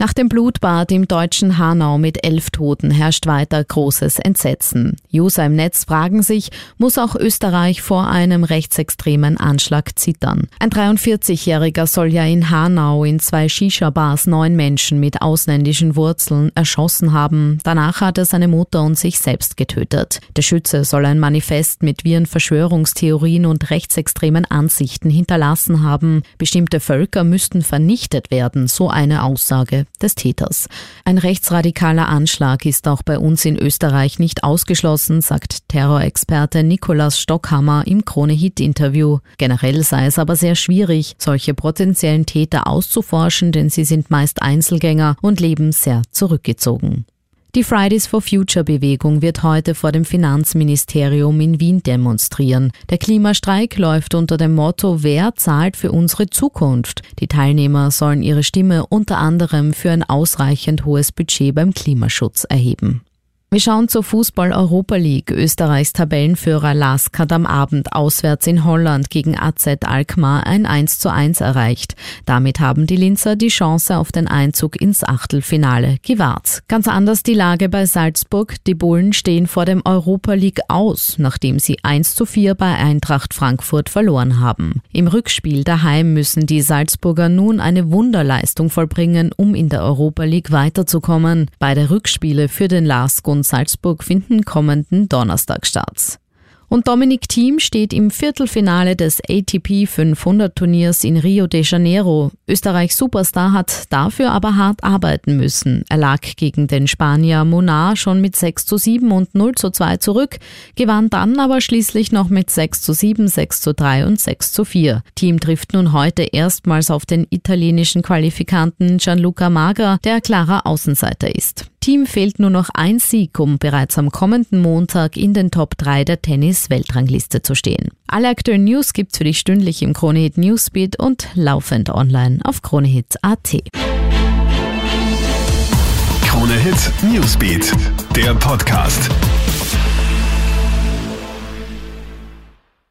[0.00, 4.96] Nach dem Blutbad im deutschen Hanau mit elf Toten herrscht weiter großes Entsetzen.
[5.12, 10.46] User im Netz fragen sich, muss auch Österreich vor einem rechtsextremen Anschlag zittern?
[10.58, 17.12] Ein 43-Jähriger soll ja in Hanau in zwei Shisha-Bars neun Menschen mit ausländischen Wurzeln erschossen
[17.12, 17.58] haben.
[17.62, 20.20] Danach hat er seine Mutter und sich selbst getötet.
[20.34, 26.22] Der Schütze soll ein Manifest mit viren Verschwörungstheorien und rechtsextremen Ansichten hinterlassen haben.
[26.38, 30.68] Bestimmte Völker müssten vernichtet werden, so eine Aussage des Täters.
[31.04, 37.86] Ein rechtsradikaler Anschlag ist auch bei uns in Österreich nicht ausgeschlossen, sagt Terrorexperte Nikolaus Stockhammer
[37.86, 39.18] im Krone-Hit-Interview.
[39.38, 45.16] Generell sei es aber sehr schwierig, solche potenziellen Täter auszuforschen, denn sie sind meist Einzelgänger
[45.20, 47.04] und leben sehr zurückgezogen.
[47.56, 52.70] Die Fridays for Future Bewegung wird heute vor dem Finanzministerium in Wien demonstrieren.
[52.90, 57.02] Der Klimastreik läuft unter dem Motto Wer zahlt für unsere Zukunft?
[57.20, 63.02] Die Teilnehmer sollen ihre Stimme unter anderem für ein ausreichend hohes Budget beim Klimaschutz erheben.
[63.52, 65.32] Wir schauen zur Fußball-Europa League.
[65.32, 71.10] Österreichs Tabellenführer Lask hat am Abend auswärts in Holland gegen AZ Alkmaar ein 1 zu
[71.10, 71.96] 1 erreicht.
[72.26, 76.62] Damit haben die Linzer die Chance auf den Einzug ins Achtelfinale gewahrt.
[76.68, 78.54] Ganz anders die Lage bei Salzburg.
[78.68, 83.34] Die Bullen stehen vor dem Europa League aus, nachdem sie 1 zu 4 bei Eintracht
[83.34, 84.80] Frankfurt verloren haben.
[84.92, 90.52] Im Rückspiel daheim müssen die Salzburger nun eine Wunderleistung vollbringen, um in der Europa League
[90.52, 91.50] weiterzukommen.
[91.58, 96.20] Beide Rückspiele für den Lask und Salzburg finden kommenden Donnerstag statt.
[96.70, 102.30] Und Dominic Thiem steht im Viertelfinale des ATP 500 Turniers in Rio de Janeiro.
[102.46, 105.84] Österreichs Superstar hat dafür aber hart arbeiten müssen.
[105.88, 109.96] Er lag gegen den Spanier Monar schon mit 6 zu 7 und 0 zu 2
[109.96, 110.38] zurück,
[110.76, 114.64] gewann dann aber schließlich noch mit 6 zu 7, 6 zu 3 und 6 zu
[114.64, 115.02] 4.
[115.16, 121.64] Thiem trifft nun heute erstmals auf den italienischen Qualifikanten Gianluca Magra, der klarer Außenseiter ist.
[121.80, 126.04] Team fehlt nur noch ein Sieg, um bereits am kommenden Montag in den Top 3
[126.04, 127.88] der Tennis-Weltrangliste zu stehen.
[128.06, 133.62] Alle aktuellen News gibt's für dich stündlich im Kronehit Newsbeat und laufend online auf kronehit.at.
[136.26, 137.72] Kronehit Newsbeat,
[138.14, 139.10] der Podcast.